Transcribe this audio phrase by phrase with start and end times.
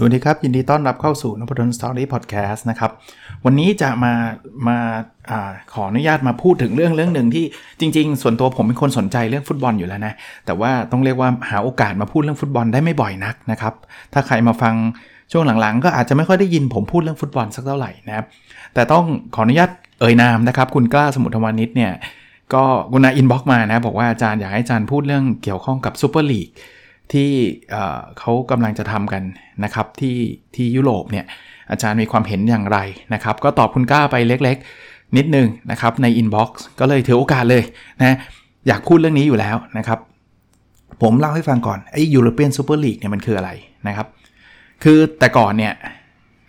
[0.00, 2.90] สวัสดีครับ ยินดีต้อนรับเข้าสู่นพดลสตอรี่พอดแคสต์นะครับ
[3.44, 4.12] วันนี้จะมา
[4.68, 4.78] มา
[5.30, 5.32] อ
[5.72, 7.44] ขออนุญาตมาพูดถึงเรื่องเรื่องหนึ่งที่
[7.80, 10.12] จริง ๆ ส่วนตัวผมเป็นคนสนใจเรื่องฟุตบอลอยู่แล้วนะ
[10.46, 13.74] แต่ว่าต้องเรียกว่าหาโอกาสมาพูดเรื่องฟุตบอลได้ไม่บ่อยนักนะครับ
[14.12, 14.74] ถ้าใครมาฟัง
[15.32, 18.26] ช่วงหลังๆ ก็อาจจะไม่ค่อยได้ยินผมพูดเรื่องฟุตบอลสักเท่าไหร่นะครับ
[18.74, 19.70] แต่ต้องขออนุญาต
[20.00, 21.92] เอ่ยนามนะครับ คุณกล้าสมุทรวานิชเนี่ย
[22.54, 26.48] ก็กรุณา inbox มานะบอกว่าอาจารย์อยากให้อาจารย์พูดเรื่องเกี่ยวข้องกับ Super League
[27.12, 27.30] ที่
[28.18, 29.22] เขากำลังจะทำกัน
[29.64, 30.16] นะครับที่
[30.54, 31.26] ที่ยุโรปเนี่ย
[31.70, 32.78] อาจารย์มีความเห็นอย่างไร
[33.14, 37.62] นะครับ ก็ตอบคุณกล้าไปเล็กๆ นิดนึงนะครับใน inbox ก็เลยถือโอกาสเลย
[38.00, 38.16] นะ
[38.68, 39.98] อยากพูดเรื่องนี้อยู่แล้วนะครับ
[41.02, 43.50] ผมเล่าให้ฟังก่อนไอ้ยูโรเปียนซูเปอร์ลีกเนี่ยมันคืออะไร
[43.88, 44.06] นะครับ
[44.82, 45.72] คือแต่ก่อนเนี่ย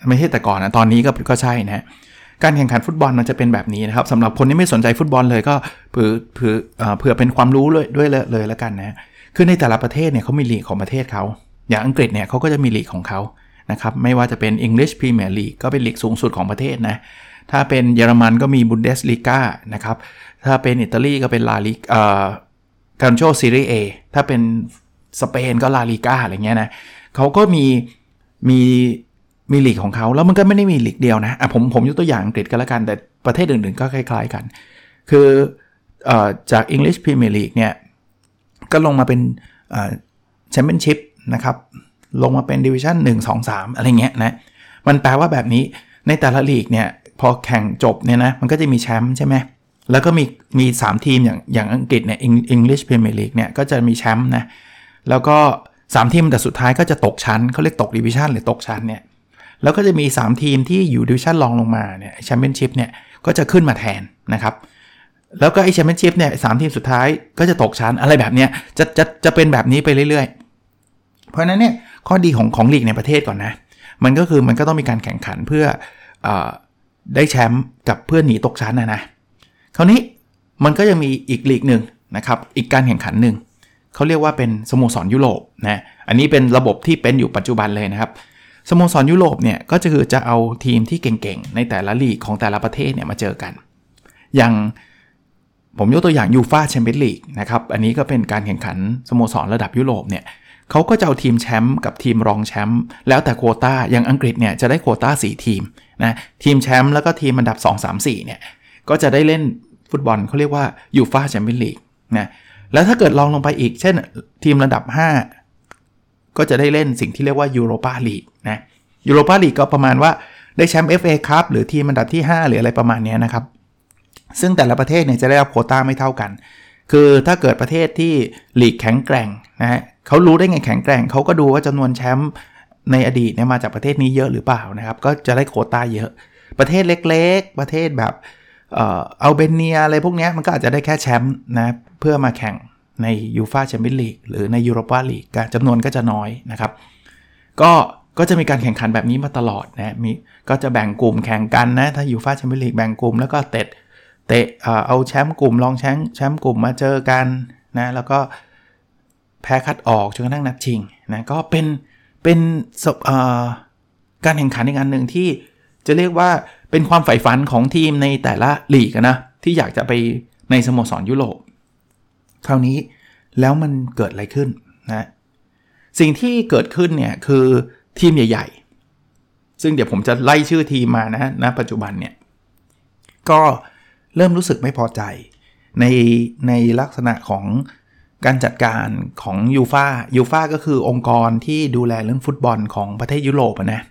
[0.08, 1.84] ไม่ใช่แต่ก่อนนะตอนนี้ก็ก็ใช่นะ
[2.44, 5.56] การแข่งขันฟุตบอลมันจะเป็นแบบนี้นะครับสำหรับคนที่ไม่สนใจฟุตบอลเลยก็
[5.92, 6.54] เผื่อเผื่อ
[7.00, 8.96] เผื่อเป็นความรู้เลยด้วยเลยแล้วกันนะ
[9.42, 11.24] คือในแต่ละประเทศเนี่ยเขามีลีกของประเทศเขา
[11.70, 13.20] อย่างอังกฤษเนี่ยเขาก็จะมีลีกของเขา
[13.72, 16.96] นะครับ ไม่ว่าจะเป็น English Premier League ก็เป็นลีกสูงสุดของประเทศนะ
[17.52, 19.40] ถ้าเป็นเยอรมันก็มี Bundesliga
[19.74, 19.98] นะครับ
[20.46, 22.26] ถ้าเป็นอิตาลีก็เป็นลาลิกเอ่อ
[23.02, 23.74] Calcio Serie A
[24.14, 24.42] ถ้าเป็น
[25.22, 26.70] สเปนก็ La Liga อะไรเงี้ยนะ
[27.16, 27.66] เขาก็มี
[28.50, 28.62] มี
[29.52, 32.94] มีลีกของเขาแล้วมันก็ไม่ได้มีลีกเดียวนะอะผมผมยกตัวอย่างอังกฤษก็แล้วกัน แต่
[33.26, 34.44] ประเทศอื่นๆก็คล้ายๆกัน
[35.10, 35.28] คือ
[36.10, 36.12] อ
[36.52, 37.74] จาก English Premier League เนี่ย
[38.72, 39.20] ก็ลงมาเป็น
[40.52, 40.98] แชมเปี้ยนชิพ
[41.34, 41.56] นะครับ
[42.24, 44.34] ลงมาเป็น division 1 2 3 อะไรเงี้ยนะ
[44.88, 45.64] มันแปลว่าแบบนี้
[46.08, 46.88] ในแต่ละลีกเนี่ย
[47.20, 49.36] พอแข่งจบเนี่ยนะ มันก็จะมีแชมป์ใช่ไหม
[49.92, 50.24] แล้วก็มี
[50.60, 52.20] มี3ทีมอย่างอย่างอังกฤษเนี่ย
[52.56, 54.44] English Premier League เนี่ยก็จะมีแชมป์นะ
[55.10, 55.38] แล้วก็
[55.78, 59.02] 3 ทีมแต่สุดท้ายก็จะตกชั้นเขาเรียกตก division หรือตกชั้นเนี่ย
[59.64, 62.90] แล้วก็จะมี 3 ทีมที่อยู่ division รองลงมาเนี่ยแชมเปี้ยนชิพเนี่ย
[63.26, 64.02] ก็จะขึ้นมาแทน
[64.34, 64.54] นะครับ
[65.40, 67.08] แล้วก็ไอแชมเปี้ยนชิพเนี่ยสามทีมสุดท้าย
[67.40, 70.28] ก็จะตกชั้นอะไรแบบเนี้ยจะจะจะเป็นแบบนี้ไปเรื่อย
[70.78, 71.74] ๆ เพราะนั้นเนี่ย
[72.08, 73.54] ข้อดีของของลีกในประเทศก่อนนะ
[74.04, 75.66] มันก็คือมันก็ต้องมีการแข่งขันเพื่อ
[76.28, 76.30] อ
[77.16, 79.02] ได้แชมป์กับเพื่อนหนีตกชั้นนะนะ
[79.76, 80.00] คราวนี้
[80.64, 81.82] มันก็ยังมีอีกลีกหนึ่ง
[82.16, 83.36] นะครับอีกการแข่งขันหนึ่ง
[83.96, 88.12] เขาเรียกว่าเป็นสโมสรยุโรปนะอันนี้เป็นระบบที่เป็นอยู่ปัจจุบันเลยนะครับ
[88.70, 93.52] สโมสรยุโรปเนี่ยก็จะคือจะเอาทีมที่เก่งๆในแต่ละลีกของแต่ละประเทศเนี่ยมาเจอกัน
[94.36, 94.54] อย่าง
[95.80, 98.78] ผมยกตัวอย่าง UEFA Champions League นะครับ อันนี้ก็เป็นการแข่งขัน
[99.10, 100.24] สโมสรระดับยุโรปเนี่ย
[100.72, 102.80] เขาก็จะเอาทีมแชมป์กับทีมรองแชมป์
[103.10, 105.62] แล้วแต่โควตาอย่างอังกฤษเนี่ยจะได้โควตา 4 ทีม
[106.04, 106.14] นะ
[106.44, 108.40] ทีมแชมป์แล้วก็ทีมอันดับ 2 3 4เนี่ย
[108.90, 109.42] ก็จะได้เล่น
[109.92, 110.66] ฟุตบอลเขาเรียกว่า
[110.98, 111.78] UEFA Champions League
[112.18, 112.28] นะ
[112.74, 113.96] แล้วถ้าเกิดรองลงไปอีก เช่น
[114.44, 114.84] ทีมระดับ
[115.60, 118.60] 5 ก็จะได้เล่นสิ่งที่เรียกว่า Europa League นะ
[119.08, 120.12] Europa League ก็ประมาณว่า
[120.58, 123.44] ได้แชมป์ FA คัพหรือทีมอันดับที่ 5 หรืออะไรประมาณนี้นะครับ
[124.42, 126.32] ซึ่งแต่ละประเทศเนี่ยจะได้รับโคต้าไม่เท่ากัน
[126.92, 128.14] คือถ้าเกิดประเทศที่
[128.58, 129.28] หลีกแข็งแกร่ง
[129.62, 132.32] นะฮะเขารู้ได้ไงแข็งแกร่งเขาก็ดูว่าจำนวนแชมป์
[132.92, 136.10] ในอดีตเนี่ยมาจากประเทศนี้เยอะหรือเปล่านะครับ ก็จะได้โคต้าเยอะ
[136.60, 138.14] ประเทศเล็กๆ ประเทศแบบ
[138.76, 138.86] เอ่
[139.30, 141.68] อเบเนียอะไรพวกนี้มันก็อาจจะได้แค่แชมป์นะ
[142.00, 142.56] เพื่อมาแข่ง
[143.04, 143.08] ใน
[143.38, 146.72] ยูฟาแชมเปี้ยนลีกหรือในยูโรปาลีกจำนวนก็จะน้อยนะครับ
[147.62, 147.72] ก็
[148.18, 150.12] ก็จะมีการแข่งขันแบบนี้มาตลอดนะมี
[150.50, 153.68] ก็จะแบ่งกลุ่มแข่งกันนะถ้ายูฟาแชมเปี้ยนลีกแบ่งกลุ่มแล้วก็เตะ
[154.30, 154.46] เตะ
[154.88, 157.26] เอาแชมป์กลุ่มรองแชมป์แชมป์กลุ่มมาเจอกัน
[157.78, 158.20] นะแล้วก็
[159.44, 160.80] แพ้คัดออกจนกระทั่งนัดชิง
[161.14, 161.66] นะก็เป็น
[162.24, 162.40] เป็น
[164.26, 165.28] การแข่งขันอีกอันหนึ่งที่
[165.88, 166.30] จะเรียกว่า
[166.72, 169.92] เป็นความใฝ่ฝันของทีมในแต่ละลีกนะที่อยากจะไป
[170.52, 171.38] ในสโมสรยุโรป
[172.48, 172.78] คราวนี้
[173.40, 174.50] แล้วมันเกิดอะไรขึ้น
[174.90, 175.06] นะ
[176.00, 177.46] สิ่งที่เกิดขึ้นเนี่ยคือ
[178.00, 178.46] ทีมใหญ่
[179.06, 182.14] ๆ ซึ่งเดี๋ยวผมจะไล่ชื่อทีมมานะณนะปัจจุบันเนี่ย
[183.30, 185.02] ก็เเริ่มรู้สึกไม่พอใจ
[185.80, 185.86] ใน
[186.48, 187.46] ในลักษณะของ
[188.26, 188.88] การจัดการ
[189.24, 189.86] ของยูฟา
[190.16, 193.82] ยูฟาก็คือองค์กรที่ดูแลเรื่องฟุตบอลของประเทศยุโรปนะ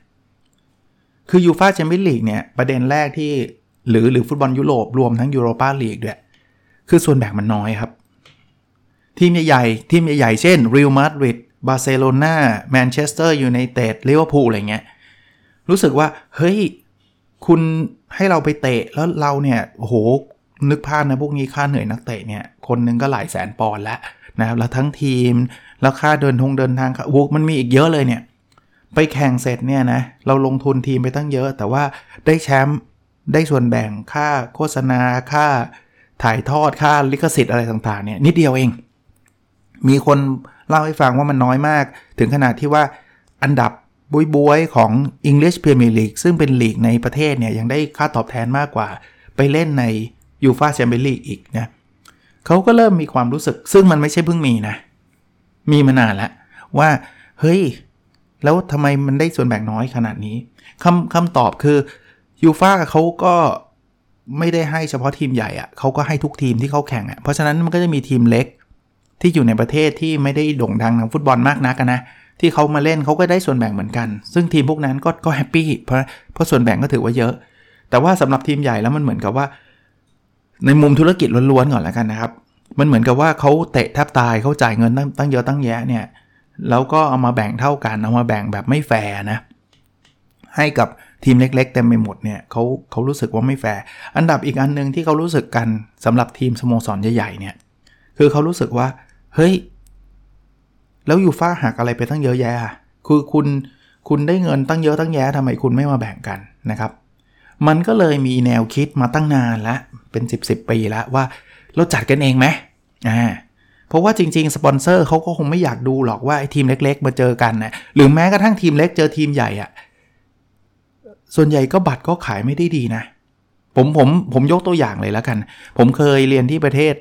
[1.30, 3.32] คือยูฟาแชมเปี้ยนลีกเนี่ย ประเด็นแรกที่
[3.88, 6.18] หรือหรือฟุตบอลยุโรปรวมทั้งยูโรปาลีกด้วย
[6.88, 7.90] คือส่วนแบ่งมันน้อยครับ
[9.18, 11.36] ทีมใหญ่ๆ ทีมใหญ่ๆ เช่น Real Madrid
[11.68, 14.84] Barcelona Manchester United Liverpool อะไรเงี้ย
[15.68, 16.58] รู้สึกว่า เฮ้ย
[17.46, 17.60] คุณ
[18.14, 19.94] ให้เราไปเตะแล้วเราเนี่ยโอ้โห
[20.70, 23.98] นึกภาพนะพวกนี้ค่าเหนื่อยนักเตะเนี่ยคนนึงก็หลายแสนปอนด์แล้ว
[24.40, 25.34] นะครับแล้วทั้งทีม
[25.80, 28.22] แล้วค่าเดินทงเดินทางโอ้มันมีอีกเยอะเลยเนี่ย
[28.94, 31.82] ไปแข่งเสร็จเนี่ยนะเราลงทุนทีมไปตั้งเยอะ แต่ว่า
[32.26, 32.78] ได้แชมป์
[33.32, 35.00] ได้ส่วนแบ่งค่าโฆษณา
[35.32, 35.46] ค่า
[36.22, 38.70] ถ่ายทอดค่าลิขสิทธิ์อะไรต่างๆเนี่ยนิดเดียวเอง
[39.88, 40.18] มีคน
[40.68, 41.84] เล่าให้ฟังว่ามันน้อยมาก
[42.18, 42.82] ถึงขนาดที่ว่า
[43.42, 43.72] อันดับ
[44.12, 44.90] บุยบวยของ
[45.30, 48.88] English Premier League ซึ่งเป็นลีกในประเทศเนี่ยยังได้ค่าตอบแทนมากกว่า
[49.36, 49.84] ไปเล่นใน
[50.44, 51.66] ยูฟาแชมเปี้ยนลีกอีกนะ
[52.46, 54.74] เขาก็เริ่มมีความรู้สึก ซึ่งมันไม่ใช่เพิ่งมีนะ
[55.72, 56.30] มีมานานแล้ว
[56.78, 56.88] ว่า
[57.40, 57.60] เฮ้ย
[58.44, 60.36] แล้วทำไมมันได้ส่วนแบ่งน้อยขนาดนี้
[60.84, 61.78] คำคำตอบคือ
[62.42, 63.34] UEFA เขาก็
[64.38, 68.46] ไม่ได้ให้เฉพาะทีมใหญ่อะเขาก็ให้ทุกทีมที่เขาแข่งอะเพราะฉะนั้นมันก็จะมีทีมเล็ก
[69.20, 72.00] ที่อยู่ในประเทศที่ไม่ได้โด่งดังทางฟุตบอลมากนักนะ
[72.40, 75.96] ที่เขามาเล่นเขาก็ได้ส่วนแบ่งเหมือนกัน ซึ่งทีมพวกนั้นก็ก็ happy เพราะ
[76.32, 77.32] เพราะส่วนแบ่งก็ถือว่าเยอะ
[77.90, 79.46] แต่ว่าสำหรับทีมใหญ่แล้วมันเหมือนกับว่า
[80.66, 82.30] ในมุมธุรกิจล้วนๆก่อนแล้วกันนะครับ
[82.78, 86.04] มันเหมือนกับว่าเขาเตะแทบตายเขาจ่ายเงินตั้งตั้งเยอะตั้งแยะเนี่ย
[86.70, 89.38] แล้วก็เอามาแบ่งเท่ากันเอามาแบ่งแบบไม่แฟร์นะ
[90.56, 90.88] ให้กับ
[91.24, 93.82] ทีมเล็ก ๆ เต็มไปหมดเนี่ยเขาเขารู้สึกว่าไม่แฟร์
[94.16, 95.68] อันดับอีกอันหนึ่งที่เขารู้สึกกัน
[96.04, 97.54] สำหรับทีมสโมสรใหญ่ๆเนี่ย
[98.18, 98.86] คือเขารู้สึกว่า
[99.34, 99.52] เฮ้ย
[101.08, 102.52] แล้วยูฟ่าหักอะไรไปตั้งเยอะแยะ
[103.06, 103.46] คือคุณ
[104.08, 106.38] คุณได้เงินตั้งเยอะตั้งแยะทำไมคุณไม่มาแบ่งกัน
[106.70, 106.90] นะครับ
[107.66, 109.78] มันก็เลยมีแนวคิดมาตั้งนานแล้ว
[110.12, 111.24] เป็น 10 ปีแล้วว่า
[111.74, 112.46] เราจัดกันเองไหม
[113.08, 113.20] อ่า
[113.88, 119.70] เพราะว่าจริง ๆ สปอนเซอร์เขาก็คงไม่อยากดูหรอกว่าไอ้ทีมเล็ก ๆ มาเจอกันนะหรือแม้กระทั่งทีมเล็กเจอทีมใหญ่อะ
[121.36, 123.02] ส่วนใหญ่ก็บัตรก็ขายไม่ได้ดีนะ
[123.76, 125.38] ผมผมผมยกตัวอย่างเลยแล้วกัน
[125.78, 126.94] ผมเคยเรียนที่ประเทศ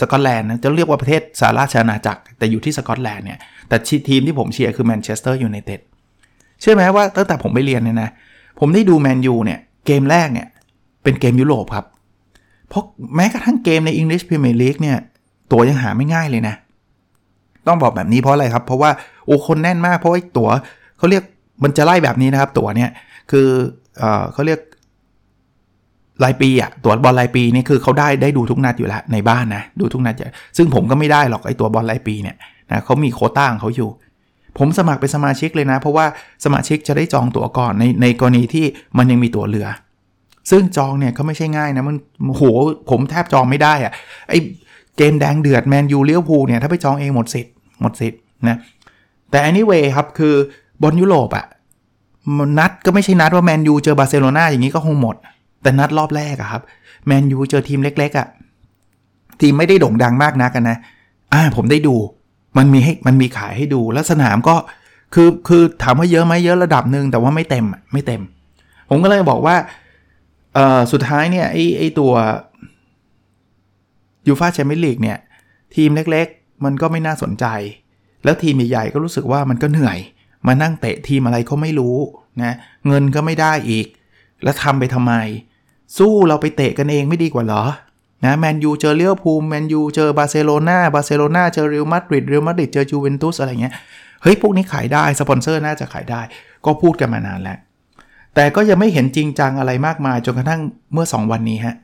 [0.00, 3.76] สกอตแลนด์นะจะเรียกว่าประเทศสหราชอาณาจักร แต่อยู่ที่สกอตแลนด์เนี่ย แต่
[4.08, 5.80] ทีมที่ผมเชียร์คือแมนเชสเตอร์ยูไนเต็ด
[6.60, 8.10] เชื่อไหมว่าตั้งแต่ผมไปเรียนเนี่ยนะ
[8.60, 10.48] ผมได้ดูแมนยูเนี่ย เกมแรกเนี่ย
[11.02, 11.86] เป็นเกมยุโรปครับ
[12.68, 12.84] เพราะ
[13.16, 14.96] แม้กระทั่งเกมใน English Premier League เนี่ย
[15.52, 16.54] ตัวยังหาไม่ง่ายเลยนะ
[17.66, 18.90] ต้องบอกแบบนี้เพราะอะไรครับ เพราะว่า
[19.26, 20.50] โอ้คนแน่นมากเพราะว่าตั๋ว
[20.98, 21.22] เขาเรียก
[21.64, 22.90] มันจะไล่แบบนี้นะครับตั๋วเนี่ย
[23.30, 23.48] คือ
[23.98, 24.60] เออเขาเรียก
[26.24, 30.14] รายปีอะตั๋วบอลรายปีนี่คือเขาได้ได้ดูทุกนัดอยู่แล้วในบ้านนะดูทุกนัด
[30.56, 32.36] ซึ่งผมก็ไม่ได้หรอกไอ้ตัวบอลรายปีเนี่ย
[32.70, 33.90] นะเขามีโคต้าของเขาอยู่
[34.58, 36.06] ผมสมัครเป็นสมาชิกเลยนะ เพราะว่า
[36.44, 38.64] สมาชิกจะได้จองตั๋วก่อนในในกรณีที่
[38.98, 39.68] มันยังมีตั๋วเหลือ
[40.50, 42.42] ซึ่งจองเนี่ยก็ไม่ใช่ง่ายนะมันโห
[42.90, 43.92] ผมแทบจองไม่ได้อะ
[44.28, 44.34] ไอ้
[44.96, 48.58] เกมแดงเดือดแมนยูลิเวอร์พูลเนี่ยถ้าไปจองเองหมดสิทธิ์หมดสิทธิ์นะ
[49.30, 50.34] แต่ anyway ครับคือ
[50.82, 51.46] บอลยุโรปอะ
[52.58, 55.16] นัดก็ไม่ใช่นัดว่าแมนยูเจอบาร์เซโลนาอย่างนี้ก็คงหมด
[55.62, 56.62] แต่นัดรอบแรกอะครับ
[57.06, 58.28] แมนยูเจอทีมเล็กๆอะ
[59.40, 60.76] ทีมไม่ได้โด่งดังมากนักนะ
[61.32, 61.94] อ่าผมได้ดู
[62.58, 64.54] มันมีให้มันมีขายให้ดูแล้วสนามก็
[65.14, 68.22] คือคือถามว่าเยอะไหมเยอะระดับหนึ่งแต่ว่าไม่เต็มไม่เต็ม
[68.88, 69.56] ผมก็เลยบอกว่า
[70.54, 72.12] เอ่อสุดท้ายเนี่ยไอไอตัว
[74.26, 75.18] ยูฟาแชมเปี้ยนลีกเนี่ย
[75.74, 77.46] ทีมเล็กๆ มันก็ไม่น่าสนใจ
[78.24, 79.98] แล้วทีมใหญ่ๆก็รู้สึกว่ามันก็เหนื่อย
[80.46, 81.96] มานั่งเตะทีมอะไรเขาไม่รู้
[82.42, 82.54] นะ
[82.86, 83.86] เงินก็ไม่ได้อีก
[84.42, 85.12] แล้วทำไปทำไม
[85.98, 87.62] สู้เราไปเตะกันเองไม่ดีกว่าเหรอ
[88.24, 93.74] นะแมนยูเจอลิเวอร์พูลแมนยูเจอบาร์เซโลนาบาร์เซโลนาเจอเรอัลมาดริดเรอัลมาดริดเจอจูเวนตุสอะไรเงี้ย
[94.22, 96.20] เฮ้ยพวกนี้ขายได้สปอนเซอร์น่าจะขายได้
[96.64, 97.58] ก็พูดกันมานานแล้ว
[98.34, 100.60] แต่ก็ยังไม่เห็นจริงจังอะไรมากมายจนกระทั่ง
[100.92, 101.76] เมื่อ 2 วันนี้ฮะ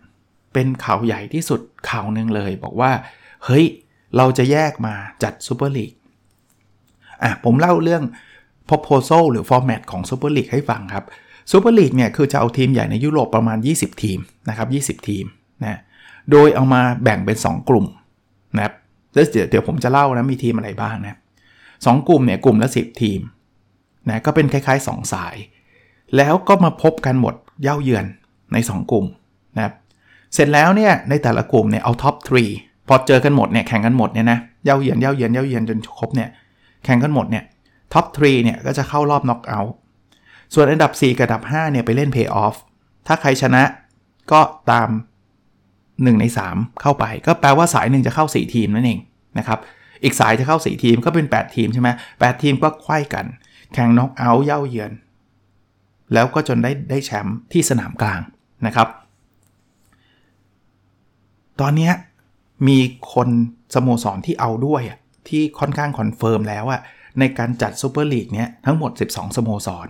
[0.55, 2.93] เป็นข่าวใหญ่ที่สุดข่าวหนึ่งเลย บอกว่า
[3.45, 3.65] เฮ้ย
[4.17, 5.93] เราจะแยกมาจัดซูเปอร์ลีก
[7.23, 8.03] อะผมเล่าเรื่อง
[8.69, 11.05] proposal หรือ format ของ Super League ให้ฟังครับ
[11.51, 14.19] Super League เนี่ยคือจะเอาทีมใหญ่ในยุโรปประมาณ 20 ทีม
[14.49, 15.25] นะครับ20 ทีม
[15.65, 15.79] นะ
[16.31, 17.87] โดยเอามาแบ่งเป็น 2 กลุ่ม
[18.57, 18.75] นะครับ
[19.13, 21.19] เดี๋ยวเดี๋ยวผมจะเล่านะมีทีมอะไรบ้างนะ
[21.87, 23.21] สกลุ่มเนี่ยกลุ่มละ 10 ทีม
[24.09, 25.37] นะก็เป็นคล้ายๆ 2 สาย
[26.17, 28.05] แล้วก็มาพบกันหมดเย่าเยือน
[28.53, 29.07] ใน 2 กลุ่ม
[29.57, 29.75] นะครับ
[30.35, 32.15] เสร็จแล้วเนี่ยในแต่ละกลุ่มเนี่ยเอาท็อป
[32.53, 36.29] 3พอเจอกันหมดเนี่ยแข่งกันหมดเนี่ยนะเย่าเยือนเย่าเยือนเย่าเยือนจนครบเนี่ย
[36.85, 37.45] แข่งกันหมดเนี่ย
[37.93, 39.75] ท็อป3เนี่ยก็จะเข้ารอบน็อกเอาท์
[40.55, 42.57] ส่วนอันดับ 4 กับอันดับ5เนี่ยไปเล่นเพย์ออฟ
[43.07, 43.63] ถ้าใครชนะ
[44.33, 44.41] ก็
[44.71, 44.89] ตาม
[45.59, 49.01] 1 ใน 3 เข้าไป ก็แปลว่าสายหนึ่งจะเข้า 4 ทีมนั่นเอง
[49.39, 49.59] นะครับ
[50.03, 53.27] อีกสายจะเข้า 4 ทีมก็เป็น 8 ทีมใช่ไหม8ทีมก็ควายกัน
[53.75, 54.93] แข่งน็อกเอาท์เย่าเยือน
[56.15, 58.21] แล้วก็จนได้ได้แชมป์ที่สนามกลาง
[58.67, 58.89] นะครับ
[61.61, 61.91] ตอนนี้
[62.69, 62.79] มี
[63.15, 63.29] คน
[63.75, 64.83] สโมสรที่เอาด้วย
[65.29, 66.81] ที่ค่อนข้างคอนเฟิร์มแล้วอะ
[67.19, 69.89] ในการจัดซูเปอร์ลีกเนี้ยทั้งหมด 12 สโมสร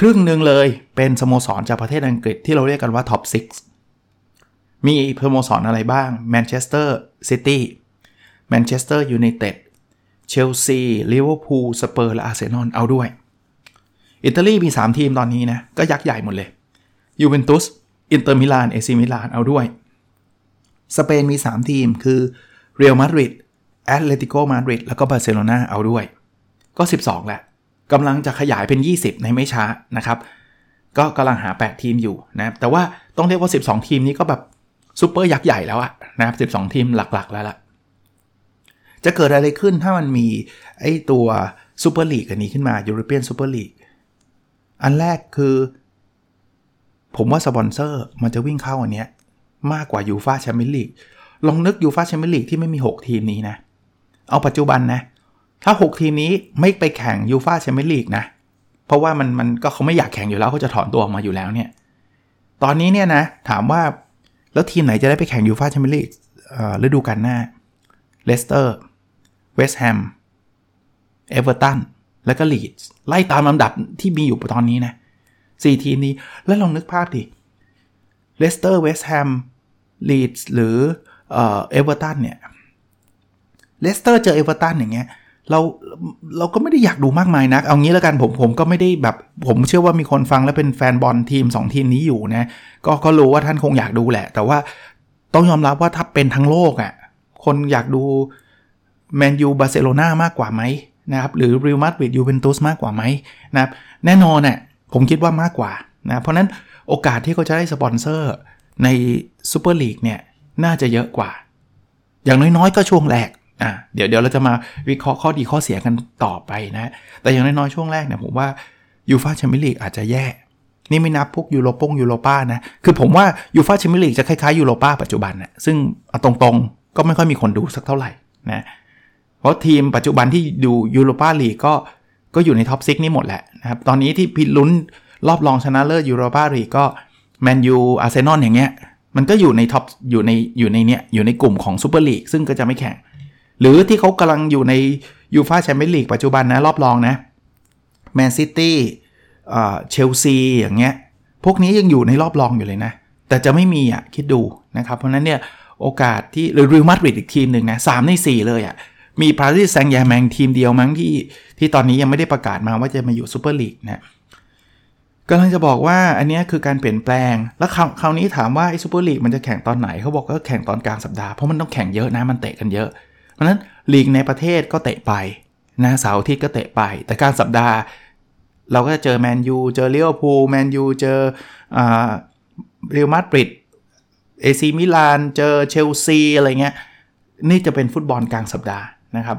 [0.04, 3.22] รึ่งหนึ่งเลยเป็นสโมสรจากประเทศอังกฤษที่เราเรียกกันว่า top
[4.04, 6.96] 6 มีสโมสรอะไรบ้างแมนเชสเตอร์
[7.28, 7.62] ซิตี้
[8.48, 9.56] แมนเชสเตอร์ยูไนเต็ด
[10.28, 10.80] เชลซี
[11.12, 13.06] ลิเวอร์พูลสเปอร์และอาร์เซนอลเอาด้วย
[14.24, 16.48] อิตาลีมี 3 ทีมตอนนี้นะ ก็ยักษ์ใหญ่หมดเลย
[17.20, 17.64] ยูเวนตุส
[18.12, 19.64] อินเตอร์มิลานเอซิมิลานเอาด้วย
[20.96, 22.20] สเปนมี 3 ทีมคือ
[22.76, 23.32] เรอัลมาดริด
[23.86, 26.04] แอตเลติโกมาดริดแล้วก็บาร์เซโลนาเอาด้วย
[26.78, 27.40] ก็ 12แหละ
[27.92, 29.64] กำลังจะขยายเป็น 20 ในไม่ช้า
[29.96, 30.18] นะครับ
[30.98, 32.82] ก็กำลังหา 8 ทีมอยู่นะแต่ว่า
[33.16, 34.40] ต้องเรียกว่า 12 ทีมนี้ก็แบบ
[35.00, 37.56] ซูเปอร์ยักษ์ใหญ่แล้วอะนะครับ12 ทีมหลักๆ แล้วล่ะ
[39.04, 40.26] จะเกิดอะไรขึ้นถ้ามันมี
[40.80, 41.26] ไอ้ตัว
[41.82, 43.70] ซูเปอร์ลีกอันนี้ขึ้นมายูโรเปียนซูเปอร์ลีก
[44.82, 45.54] อันแรกคือ
[47.16, 49.08] ผมว่าสปอนเซอร์มันจะวิ่งเข้าอันเนี้ย
[49.72, 50.88] มากกว่ายูฟาแชมเปี้ยนลีก
[51.46, 53.56] ลองนึกยูฟาแชมเปี้ยนลีกที่ไม่มี 6 ทีมนี้นะ
[54.30, 55.00] เอาปัจจุบันนะ
[55.64, 58.24] ถ้า 6 ทีมนี้ไม่ไปแข่งยูฟาแชมเปี้ยนลีกนะ
[58.86, 61.68] เพราะว่ามันมันก็เขาไม่อยากแข่งอยู่แล้วเขาจะถอนตัวออกมาอยู่แล้วเนี่ย
[62.62, 63.82] ตอนนี้เนี่ยนะถามว่า
[64.52, 66.08] แล้วทีมไหนจะได้ไปแข่งยูฟาแชมเปี้ยนลีก
[66.84, 67.36] ฤดูกาลหน้า
[68.24, 68.76] เลสเตอร์
[69.56, 69.98] เวสต์แฮม
[71.30, 71.78] เอเวอร์ตัน
[72.26, 74.92] แล้วก็ลีดส์ไล่ตามลำดับที่มีอยู่ตอนนี้นะ
[75.64, 76.12] สี่ทีมนี้
[76.44, 77.22] แล้วลองนึกภาพดิ
[78.38, 79.28] เลสเตอร์ เวสต์แฮม
[80.10, 80.76] ลีดส์หรือ
[81.30, 82.38] เอเวอร์ตันเนี่ย
[83.82, 85.06] เลสเตอร์เจอเอเวอร์ตันอย่างเงี้ย
[85.50, 85.60] เรา
[86.38, 92.46] เราก็ไม่ได้อยากดูมากมายนัก เอางี้แล้วกันผมผมก็ไม่ได้แบบ ผมเชื่อว่ามีคนฟังแล้วเป็นแฟนบอลทีม 2 ทีมนี้อยู่นะ
[92.86, 94.58] ก็ก็รู้ว่าท่านคงอยากดูแหละ แต่ว่า
[95.34, 96.92] ต้องยอมรับว่าถ้าเป็นทั้งโลกอะ่ะ
[97.44, 98.02] คนอยากดู
[99.16, 100.62] แมนยูบาร์เซโลนามากกว่าไหม
[101.12, 103.02] นะครับหรือเรอัลมาดริดยูเวนตุสมากกว่าไหม
[103.54, 103.70] นะครับ
[104.06, 104.56] แน่นอนเนี่ย
[104.92, 105.72] ผมคิดว่ามากกว่า
[106.08, 106.48] นะเพราะนั้น
[106.88, 108.32] โอกาสที่เขาจะได้สปอนเซอร์
[108.84, 108.88] ใน
[109.50, 110.18] ซูเปอร์ลีกเนี่ย
[110.64, 111.30] น่าจะเยอะกว่า
[112.24, 113.28] อย่างน้อยๆ ก็ช่วงแรก
[113.62, 114.52] อะเดี๋ยวเดี๋ยวเราจะมา
[114.88, 115.92] วิเคราะห์ข้อดีข้อเสียกัน
[116.24, 116.90] ต่อไปนะ
[117.22, 118.48] แต่อย่างน้อยๆช่วงแรกเนี่ยผมว่า
[119.10, 120.24] ยูฟาแชมเปี้ยนลีกอาจจะแย่
[120.90, 123.24] นี่ไม่นับพวกยูโรปงยูโรป้านะ คือผมว่า
[123.56, 125.76] ยูฟาแชมเปี้ยนลีกจะคล้ายๆยูโรป้าปัจจุบันนะซึ่ง
[126.24, 128.10] ตรงๆก็ไม่ค่อยมีคนดูสักเท่าไหร่
[128.50, 128.64] นะ
[129.40, 131.72] เพราะทีมปัจจุบันที่ดูยูโรป้าลีกก็
[132.34, 134.70] ก็อยู่ใน top six นี่หมดแหละนะครับตอนนี้ที่พิลุ้น
[135.28, 136.84] รอบรองชนะเลิศยูโรป้าลีกก็
[137.42, 138.70] แมนยูอาร์เซนอลอย่างเงี้ย
[139.16, 142.96] มันก็อยู่ใน top อยู่ในอยู่ในเนี้ยอยู่ในกลุ่มของซูเปอร์ลีกซึ่งก็จะไม่แข่ง
[143.60, 144.74] หรือที่เขากำลังอยู่ใน
[145.34, 147.14] ยูฟาแชมเปี้ยนลีกปัจจุบันนะ รอบรองนะ
[148.14, 148.76] แมนซิตี้
[149.90, 150.94] เชลซีอย่างเงี้ย
[151.44, 152.92] พวกนี้ยังอยู่ในรอบรองอยู่เลยนะ
[153.28, 154.40] แต่จะไม่มีอะ คิดดู
[154.78, 155.40] นะครับ เพราะนั้นเนี่ย
[155.80, 158.74] โอกาสที่หรือเรอัลมาดริดอีกทีมหนึ่งนะ 3 ใน 4 เลยอะ
[159.22, 161.12] มีปารีสแซงต์แชร์กแมงทีมเดียวมั้งที่
[161.58, 164.02] ที่ตอนนี้ยังไม่ได้ประกาศมาว่าจะมาอยู่ซูเปอร์ลีกนะ
[165.28, 172.88] กำลังจะบอกว่าอันนี้คือการเปลี่ยนแปลง แล้วคราวคราวนี้ถามว่าไอ้ซูเปอร์ลีกมันจะแข่งตอนไหนเขาบอกก็แข่งตอนกลางสัปดาห์เพราะมันต้องแข่งเยอะนะมันเตะกันเยอะ
[173.38, 173.60] เพราะฉะนั้น
[173.92, 175.12] ลีกในประเทศก็เตะไป
[175.84, 177.76] นะเสาร์อาทิตย์ก็เตะไป แต่กลางสัปดาห์
[178.72, 181.18] เราก็จะเจอแมนยูเจอลิเวอร์พูลแมนยูเจอ
[182.92, 183.50] เรอัลมาดริด
[184.42, 186.74] เอซีมิลานเจอเชลซีอะไรเงี้ย
[187.48, 189.38] นี่จะเป็นฟุตบอลกลางสัปดาห์นะครับ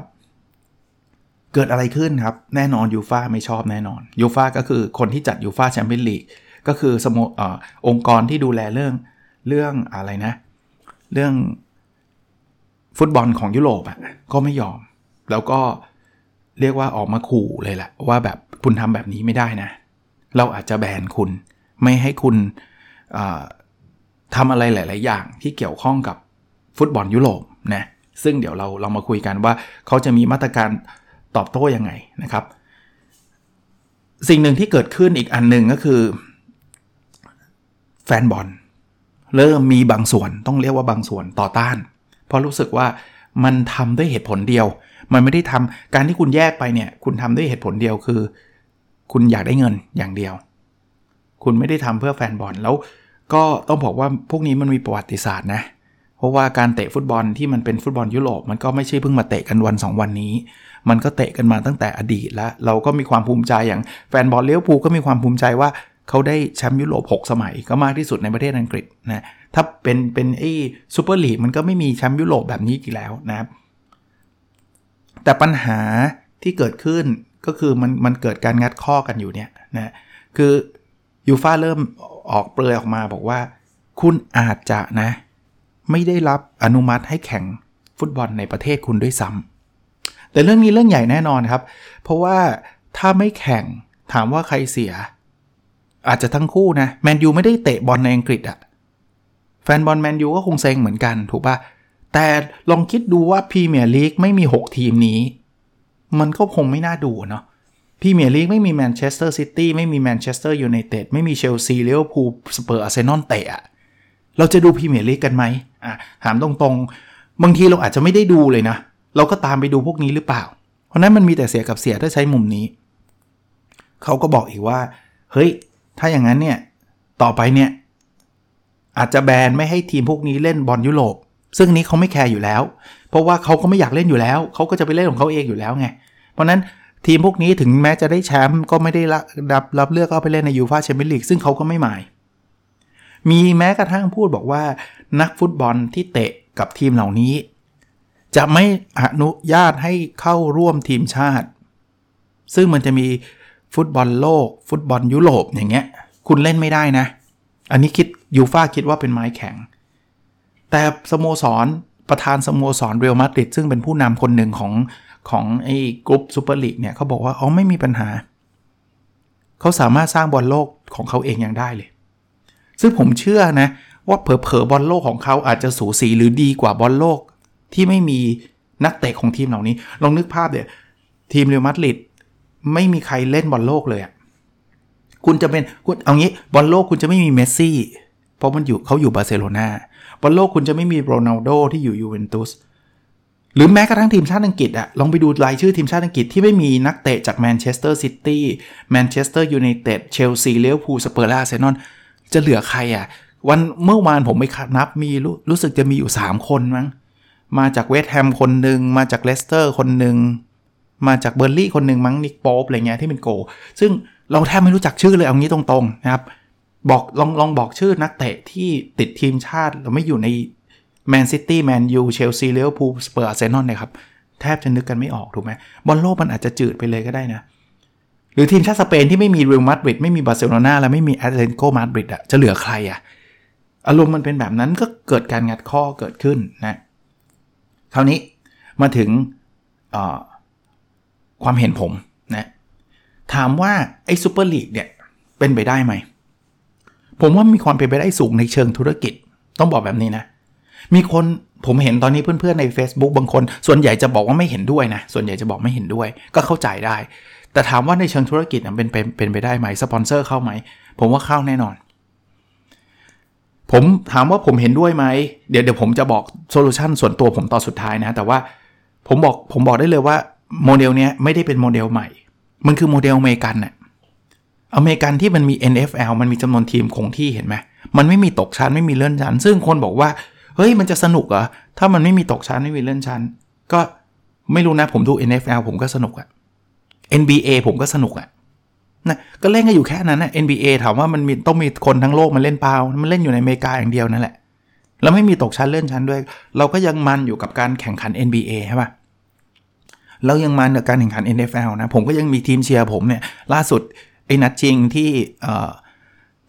[1.54, 6.22] เกิดอะไรขึ้นครับ แน่นอนยูฟาไม่ชอบแน่นอนยูฟาก็คือคนที่จัดยูฟาแชมเปี้ยนลีก
[6.68, 7.40] ก็คือสโมอ
[7.88, 8.94] องค์กรที่ดูแลเรื่อง
[9.48, 10.32] เรื่องอะไรนะ
[11.12, 11.32] เรื่อง
[13.02, 13.98] ฟุตบอลของยุโรปอะ
[14.32, 14.78] ก็ไม่ยอม
[15.30, 15.60] แล้วก็
[16.60, 19.70] เรียกว่าออกมาขู่เลยแหละว่าแบบคุณทำแบบนี้ไม่ได้นะ
[20.36, 21.30] เราอาจจะแบนคุณ
[21.82, 22.36] ไม่ให้คุณ
[24.34, 26.16] ทำอะไรหลาย ๆ อย่างที่เกี่ยวข้องกับ
[26.78, 27.42] ฟุตบอลยุโรป
[27.74, 27.84] นะ
[28.22, 29.52] ซึ่งเดี๋ยวเราเรามาคุยกันว่า
[29.86, 30.68] เขาจะมีมาตรการ
[31.36, 31.90] ตอบโต้ยังไง
[32.22, 32.44] นะครับ
[34.28, 36.00] สิ่งหนึ่งที่เกิดขึ้นอีกอันหนึ่งก็คือ
[38.06, 38.46] แฟนบอล
[39.36, 41.76] เริ่มมีบางส่วนต้องเรียกว่าบางส่วนต่อต้าน
[42.30, 42.86] เพราะรู้สึกว่า
[43.44, 44.66] มันทำด้วยเหตุผลเดียว
[45.12, 48.20] มันไม่ได้ทำการที่คุณแยกไปเนี่ย คุณทำด้วยเหตุผลเดียวคือ
[49.12, 50.34] คุณอยากได้เงินอย่างเดียว
[51.44, 52.74] คุณไม่ได้ทำเพื่อแฟนบอลแล้ว
[53.34, 55.62] ก็ต้องบอกว่าพวกนี้มันมีประวัติศาสตร์นะ
[56.18, 60.32] เพราะว่าการเตะฟุตบอลที่มันเป็นฟุตบอลยุโรปมันก็ไม่ใช่เพิ่งมาเตะกันวัน 2 วันนี้
[60.88, 65.68] มันก็เตะกันมาตั้งแต่อดีตแล้ว เราก็มีความภูมิใจอย่างแฟนบอลเลี้ยวภูก็มีความภูมิใจว่า
[66.10, 69.24] เขาได้แชมป์ยุโรป 6 สมัยก็มากที่สุดในประเทศอังกฤษนะ
[69.54, 70.52] ถ้าเป็นเป็นไอ้
[70.94, 73.48] ซูเปอร์ลีกมันก็ไม่มีแชมป์ยุโรปแบบนี้อีกแล้วนะครับ
[75.24, 75.80] แต่ปัญหา
[76.42, 77.04] ที่เกิดขึ้น
[77.46, 79.92] ก็คือมันมันเกิดการงัดข้อกันอยู่เนี่ยนะ
[80.36, 80.52] คือ
[81.28, 81.80] ยูฟาเริ่ม
[82.30, 83.40] ออกเปลือยออกมาบอกว่า
[84.00, 85.10] คุณอาจจะนะ
[85.90, 87.44] ไม่ได้รับอนุมัติให้แข่ง
[87.98, 89.28] ฟุตบอลในประเทศคุณด้วยซ้
[89.80, 91.62] แต่เรื่องนี้เรื่องใหญ่แน่นอนครับ
[92.02, 92.38] เพราะว่า
[92.98, 93.64] ถ้าไม่แข่ง
[94.12, 94.92] ถามว่าใครเสีย
[96.08, 98.58] อาจจะทั้งคู่นะแมนยูไม่ได้เตะบอลในอังกฤษอะ
[99.64, 101.56] แฟนบอลแมนยูก็คงเซ็งเหมือนกันถูกปะ
[102.14, 102.26] แต่
[102.70, 105.18] ลองคิดดูว่าพรีเมียร์ลีกไม่มี 6 ทีมนี้
[106.18, 107.42] มันก็คงไม่น่าดูเนาะ
[108.00, 113.44] พรีเมียร์ลีกไม่มีแมนเชสเตอร์ซิตี้ไม่มีแมนเชสเตอร์ยูไนเต็ดไม่มีเชลซีลิเวอร์พูลสเปอร์อาร์เซนอลเตะ
[114.38, 115.44] เราจะดูพรีเมียร์ลีกกันไหม
[115.84, 115.92] อะ
[116.24, 118.76] ถามตรงๆ บางทีเราอาจจะไม่ได้ดูเลยนะ
[119.16, 120.42] เราก็ตามไปดูพวกนี้หรือเปล่า
[120.88, 122.64] เพราะนั้นมันมีแต่เสียกับเสียถ้าใช้มุมนี้
[124.04, 124.78] เขาก็บอกอีกว่า
[125.32, 125.50] เฮ้ย
[125.98, 126.56] ถ้าอย่างนั้นเนี่ย
[127.22, 127.70] ต่อไปเนี่ย
[128.98, 131.14] อาจจะแบนไม่ให้ทีมพวกนี้เล่นบอลยุโรป
[131.58, 132.62] ซึ่งนี้เขาไม่แคร์อยู่แล้ว
[133.10, 135.86] เพราะว่าเขาก็ไม่อยากเล่นอยู่แล้ว เขาก็จะไปเล่นของเขาเองอยู่แล้วไง
[136.32, 136.60] เพราะนั้น
[137.06, 142.00] ทีมพวกนี้ถึงแม้จะได้แชมป์ก็ไม่ได้รับรับเลือกเอาไปเล่นในยูฟาแชมเปี้ยนลีกซึ่งเขาก็ไม่หมาย
[143.30, 144.62] มีแม้กระทั่งพูดบอกว่า
[145.20, 147.34] นักฟุตบอลที่เตะกับทีมเหล่านี้
[148.36, 148.64] จะไม่
[149.00, 151.48] อนุญาตให้เข้าร่วมทีมชาติ
[152.54, 153.06] ซึ่งมันจะมี
[153.74, 155.84] ฟุตบอลโลก ฟุตบอลยุโรปอย่างเงี้ย
[156.28, 157.06] คุณเล่นไม่ได้นะ
[157.72, 159.54] อันนี้คิดยูฟ่าคิดว่าเป็นไม้แข็ง
[160.70, 161.66] แต่สโมสร
[162.08, 164.72] ประธานสโมสรเรอัลมาดริดซึ่งเป็นผู้นำคนหนึ่งของ
[165.30, 168.08] ของไอ้กรุ๊ปซูเปอร์ลีกเนี่ยเขาบอกว่าอ๋อไม่มีปัญหา
[169.60, 171.88] เขาสามารถสร้างบอลโลกของเขาเองยังได้เลย
[172.80, 173.68] ซึ่งผมเชื่อนะ
[174.08, 177.20] ว่าเผลอๆบอลโลกของเขาอาจจะสูสีหรือดีกว่าบอลโลก
[177.74, 178.20] ที่ไม่มี
[178.84, 180.66] นักเตะของทีมเหล่านี้ ลองนึกภาพเดี๋ย
[181.32, 181.96] ทีมเรอัลมาดริด
[182.72, 184.12] ไม่มีใครเล่นบอลโลกเลยอะ
[185.26, 187.76] คุณจะเป็นคุณเอางี้บอลโลกคุณจะไม่มีเมสซี่
[188.38, 189.66] เพราะมันอยู่เขาอยู่บาร์เซโลนา
[190.22, 192.50] บอลโลกคุณจะไม่มีโรนัลโดที่อยู่ยูเวนตุส
[193.54, 198.44] หรือแม้กระทั่งทีมชาติอังกฤษอะลองไปดูรายชื่อทีมชาติอังกฤษที่ไม่มีนักเตะจากแมนเชสเตอร์ซิตี้
[198.90, 201.74] แมนเชสเตอร์ยูไนเต็ดเชลซีลิเวอร์พูลสเปอร์อาร์เซนอล
[202.32, 203.06] จะเหลือใครอะ
[203.48, 204.44] วันเมื่อวานผมไป
[204.76, 206.86] นับมีรู้รู้สึกจะมีอยู่ 3 คนมั้ง
[207.58, 210.16] มาจากเวสต์แฮมคนหนึ่งมาจากเลสเตอร์คนหนึ่ง
[211.06, 213.28] มาจากเบิร์นลีย์คนหนึ่งมั้งนิคโป๊ปอะไรเงี้ยที่เป็นโกล
[213.80, 213.90] ซึ่ง
[214.32, 216.22] เราแทบไม่รู้จักชื่อเลยเอางี้ตรงๆนะครับ
[216.90, 220.28] บอกลองลองบอกชื่อนักเตะที่ติดทีมชาติแล้วไม่อยู่ใน
[221.08, 223.90] แมนซิตี้แมนยูเชลซีลิเวอร์พูลสเปอร์อาร์เซนอลเนี่ยครับ
[224.40, 225.52] แทบจะนึกกันไม่ออกถูกไหม
[225.86, 227.40] บอลโลกมันอาจจะจืดไปเลยก็ได้นะ
[228.34, 232.98] หรือทีมชาติสเปนที่ไม่มีเรอัลมาดริดไม่มีบาร์เซโลนาและไม่มีแอตเลติโกมาดริดอะจะเหลือใครอะ
[233.88, 236.76] อารมณ์มันเป็นแบบนั้นก็เกิดการงัดข้อเกิดขึ้นนะ
[237.94, 238.18] คราวนี้
[238.82, 239.08] มาถึง
[241.44, 241.92] ความเห็นผม
[242.36, 242.46] นะ
[243.34, 243.72] ถามว่า
[244.06, 244.88] ไอ้ซูเปอร์ลีกเนี่ย
[245.38, 245.92] เป็นไปได้ไหม
[247.20, 249.12] ผมว่ามีความเป็นไปได้สูงในเชิงธุรกิจ
[249.58, 250.24] ต้องบอกแบบนี้นะ
[250.94, 251.24] มีคน
[251.66, 256.96] ผมเห็นตอนนี้เพื่อนๆใน Facebook บางคน ส่วนใหญ่จะบอกว่าไม่เห็นด้วยนะ ส่วนใหญ่จะบอกไม่เห็นด้วย ก็เข้าใจได้
[257.52, 260.50] แต่ถามว่าในเชิงธุรกิจเป็นเป็นเป็นไปได้ไหมสปอนเซอร์เข้าไหม
[260.98, 261.74] ผมว่าเข้าแน่นอน
[263.72, 265.04] ผมถามว่าผมเห็นด้วยไหม
[265.50, 268.38] เดี๋ยวเดี๋ยวผมจะบอก solution ส่วนตัวผมตอนสุดท้ายนะ แต่ว่า
[269.08, 270.16] ผมบอกผมบอกได้เลยว่า
[270.64, 272.06] โมเดลเนี้ยไม่ได้เป็นโมเดลใหม่
[272.66, 273.72] มันคือโมเดลอเมริกันน่ะ
[274.76, 277.54] อเมริกันที่มันมี NFL มันมีจำนวนทีมคงที่เห็นไหม
[277.96, 280.08] มันไม่มีตกชั้นไม่มีเลื่อนชั้น ซึ่งคนบอกว่า
[280.56, 281.44] เฮ้ยมันจะสนุกเหรอ
[281.78, 283.20] ถ้ามันไม่มีตกชั้นไม่มีเลื่อนชั้น
[283.72, 283.80] ก็
[284.52, 286.26] ไม่รู้นะผมดู NFL ผมก็สนุกอะ
[287.20, 288.26] NBA ผมก็สนุกอะ
[289.08, 294.34] นะก็เล่นกันอยู่แค่นั้นนะ NBA ถามว่ามันมีต้องมีคนทั้งโลกมันเล่นเปล่า มันเล่นอยู่ในอเมริกาอย่างเดียวนั่นแหละ
[295.02, 296.20] แล้วไม่มีตกชั้นเลื่อนชั้นด้วย
[296.58, 298.88] เราก็ยังมันอยู่กับการแข่งขัน NBA ใช่ปะ
[300.26, 303.82] เรายังมันกับการแข่งขัน NFL นะ ผมก็ยังมีทีมเชียร์ผมเนี่ย ล่าสุด
[304.26, 305.10] ไอ้นัดชิงที่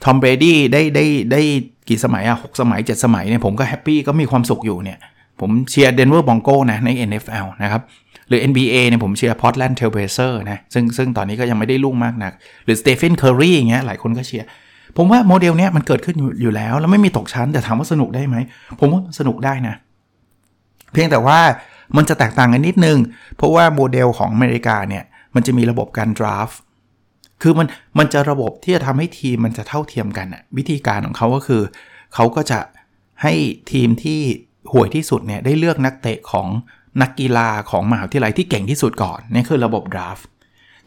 [0.04, 1.42] ทอมเบรดี้ได้ได้ได้
[1.90, 4.98] กี่สมัยอะหกสมัย 7 สมัยเนี่ย ผมก็ happy ก็มีความสุขอยู่เนี่ย
[5.40, 7.82] ผมเชียร์เดนเวอร์บรองโกนะ ใน NFL นะครับ
[8.28, 12.34] หรือ NBA เนี่ยผมเชียร์พอร์ตแลนด์เทรลเบลเซอร์นะซึ่งซึ่งตอนนี้ก็ยังไม่ได้รุ่งมากนัก
[12.66, 14.48] หรือสเตเฟนเคอร์รีอย่างเงี้ยหลายคนก็เชียร์
[14.98, 18.36] ผมว่าโมเดลเนี้ยมันเกิดขึ้นอยู่แล้ว แล้วไม่มีตกชั้นแต่ถามว่าสนุกได้ไหม
[18.80, 19.76] ผมว่าสนุกได้นะ
[20.92, 21.40] เพียงแต่ว่า
[21.98, 22.98] มันจะแตกต่างกันนิดนึง
[23.38, 25.04] เพราะว่าโมเดลของอเมริกาเนี่ย
[25.36, 26.50] มันจะมีระบบการดราฟ
[27.42, 27.68] คือมัน
[28.00, 31.62] มันจะระบบที่จะทำให้ทีมมันจะเท่าเทียมกันอะวิธีการของเขาก็คือ
[32.16, 32.60] เขาก็จะ
[33.24, 33.34] ให้
[33.72, 34.22] ทีมที่
[34.72, 36.48] ห่วยที่สุดเนี่ยได้เลือกนักเตะของ
[37.02, 40.18] นักกีฬาของมหาวิทยาลัยที่เก่งที่สุดก่อนนี่คือระบบดราฟ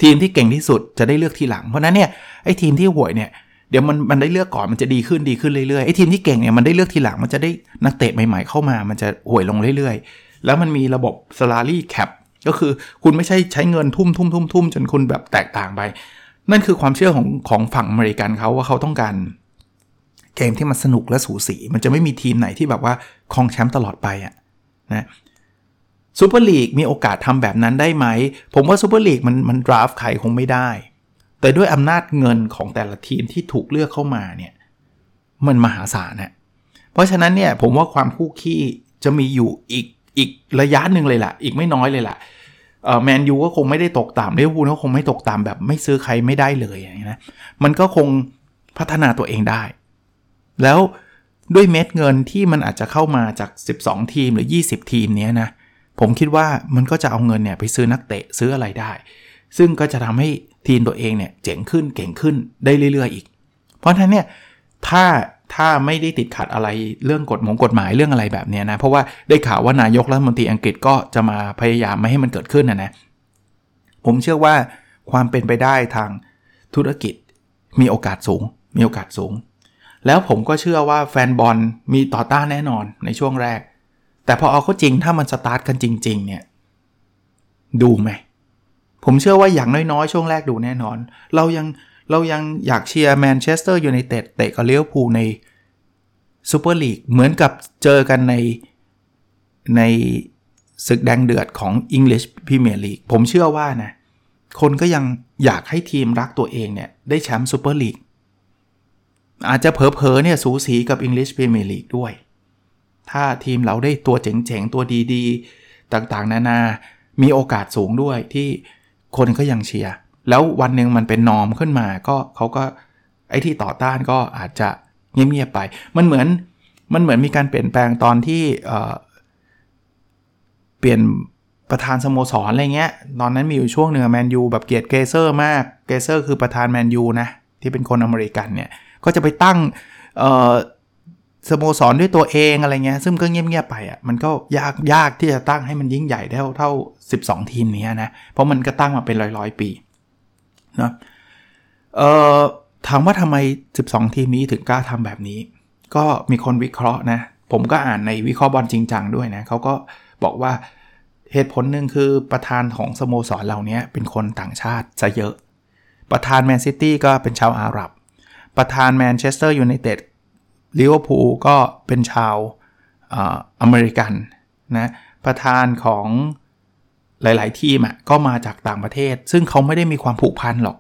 [0.03, 2.09] ทีมที่เก่งที่สุดจะได้เลือกทีหลัง เพราะนั้นเนี่ย
[2.45, 3.31] ไอ้ทีมที่ห่วยเนี่ย
[3.71, 7.51] เดี๋ยวมันมันได้เลือกก่อนมันจะดีขึ้นดีขึ้นเรื่อยๆไอ้ทีมที่เก่งเนี่ยมันได้เลือกทีหลังมันจะได้
[7.85, 12.11] นักเตะใหม่ๆเข้ามา มันจะห่วยลงเรื่อยๆ แล้วมันมีระบบ salary cap
[12.49, 15.81] ก็คือคุณไม่ใช่ใช้เงินทุ่มทุ่มทุ่มทุ่มจนคุณแบบแตกต่างไป
[16.51, 19.15] นั่นคือความเชื่อของของฝั่งอเมริกันเขาว่าเขาต้องการ
[20.37, 22.95] เกมที่มันสนุกและสูสี มันจะไม่มีทีมไหนที่แบบว่า
[23.33, 24.35] ครองแชมป์ตลอดไปอะ
[24.95, 25.07] นะ
[26.21, 28.07] ซูเปอร์ลีกมีโอกาสทำแบบนั้นได้ไหม
[28.55, 30.69] ผมว่าซูเปอร์ลีกมันมัน draft ใครคงไม่ได้
[31.41, 34.53] แต่ด้วยอำนาจเงินของแต่ละทีมที่ถูกเลือกเข้ามาเนี่ย
[35.47, 36.33] มันมหาศาลนะ
[36.93, 38.61] เพราะฉะนั้นเนี่ยผมว่าความคู่ขี้
[39.05, 39.87] จะมีอยู่อีก
[40.19, 42.17] อีกระยะหนึ่งเลยล่ะ อีกไม่น้อยเลยล่ะ
[43.05, 47.19] แมนยูก็คงไม่ได้ตกต่ำลิเวอร์พูลก็คงไม่ตกต่ำแบบไม่ซื้อใครไม่ได้เลยอย่างนี้นะ
[47.63, 48.07] มันก็คง
[48.79, 49.63] พัฒนาตัวเองได้
[50.63, 50.79] แล้ว
[51.55, 53.51] ด้วยเม็ดเงินที่มันอาจจะเข้ามาจาก
[53.83, 55.49] 12 ทีมหรือ 20 ทีมนี้นะ
[56.01, 56.47] ผมคิดว่า
[56.77, 58.93] มันก็จะเอาเงินเนี่ยไปซื้อนักเตะซื้ออะไรได้
[59.57, 60.29] ซึ่งก็จะทำให้
[60.69, 63.27] ทีมตัวเองเนี่ยเจ๋งขึ้นเก่งขึ้นได้เรื่อยๆอีก
[63.81, 64.27] เพราะฉะนั้นเนี่ย
[64.89, 65.05] ถ้า
[65.55, 66.69] ถ้าไม่ได้ติดขัดอะไร
[67.05, 72.91] เรื่องกฎหมงกฎหมายเรื่องอะไรแบบนี้นะ เพราะว่าได้ข่าวว่านายกรัฐมนตรีอังกฤษก็จะมาพยายามไม่ให้มันเกิดขึ้นนะนะ
[74.05, 74.55] ผมเชื่อว่า
[75.11, 76.11] ความเป็นไปได้ทาง
[76.75, 77.15] ธุรกิจ
[77.81, 78.43] มีโอกาสสูง
[78.77, 79.33] มีโอกาสสูง
[80.07, 81.57] แล้วผมก็เชื่อว่าแฟนบอล
[81.93, 83.61] มีต่อต้านแน่นอนในช่วงแรก
[84.27, 86.43] แต่พอเอาเข้าจริงถ้ามันสตาร์ทกันจริง ๆ เนี่ย
[87.83, 88.11] ดูไหม
[89.05, 90.97] ผมเชื่อว่าอย่างน้อยๆ ช่วงแรกดูแน่นอน
[91.35, 91.67] เรายัง
[92.11, 95.21] เรายังอยากเชียร์แมนเชสเตอร์ยูไนเต็ดเตะกับลิเวอร์พูลใน
[96.51, 98.35] ซูเปอร์ลีกเหมือนกับเจอกันใน
[99.77, 99.83] ใน
[100.87, 103.93] ศึกแดงเดือดของ English Premier League ผมเชื่อว่านะ
[104.61, 105.05] คนก็ยัง
[105.45, 107.97] อยากให้ทีมรักตัวเองเนี่ย ได้แชมป์ซูเปอร์ลีก
[109.49, 112.13] อาจจะเผลอๆเนี่ยสูสีกับ English Premier League ด้วย
[113.11, 116.59] ถ้าทีมเราได้ตัวเจ๋งๆ ตัวดีๆ ต่างๆ นานา
[117.23, 118.49] มีโอกาสสูงด้วยที่
[119.17, 119.95] คนก็ยังเชียร์
[120.29, 122.63] แล้ววันหนึ่งมันเป็น norm ขึ้นมาก็เขาก็
[123.31, 124.69] ไอ้ที่ต่อต้านก็อาจจะ
[125.15, 125.61] เงียบๆไป
[125.97, 126.27] มันเหมือน
[126.95, 128.43] มันเหมือนมีการเปลี่ยนแปลงตอนที่
[130.81, 131.01] เปลี่ยน
[131.71, 137.29] ประธานสโมสรอะไรเงี้ย ตอนนั้นมีอยู่ช่วงหนึ่งแมนยูแบบเกลียดเกลเซอร์มาก เกลเซอร์คือประธานแมนยูนะ
[137.61, 138.71] ที่เป็นคนอเมริกันเนี่ย
[139.05, 139.59] ก็จะไปตั้ง
[141.51, 146.71] สโมสรด้วยตัวเองอะไรเงี้ย ซึ่งก็เงียบๆไปอะ มันก็ยากยากที่จะตั้งให้มันยิ่งใหญ่เท่าเท่า
[147.11, 149.69] 12 ทีมนี้นะ เพราะมันก็ตั้งมาเป็นร้อยๆปี
[150.81, 150.91] นะ
[151.97, 152.41] เอ่อ
[152.89, 153.37] ถามว่าทำไม
[153.77, 155.39] 12 ทีมนี้ถึงกล้าทำแบบนี้
[155.97, 157.21] ก็มีคนวิเคราะห์นะ
[157.53, 159.75] ผมก็อ่านในวิเคราะห์บอลจริงจังด้วยนะเขาก็
[160.25, 160.53] บอกว่า
[161.33, 165.35] เหตุผลหนึ่งคือประธานของสโมสรเหล่านี้เป็นคนต่างชาติซะเยอะ
[166.11, 167.91] ประธานแมนซิตี้ก็เป็นชาวอาหรับ
[168.57, 169.99] ประธานแมนเชสเตอร์ยูไนเต็ด
[170.79, 171.57] ลิเวอร์พูลก็
[171.87, 172.37] เป็นชาว
[173.63, 174.13] อเมริกัน
[174.77, 174.91] นะ
[175.25, 176.07] ประธานของ
[177.25, 180.77] หลาย ๆ ทีมอะก็มาจากต่างประเทศ ซึ่งเขาไม่ได้มีความผูกพันหรอก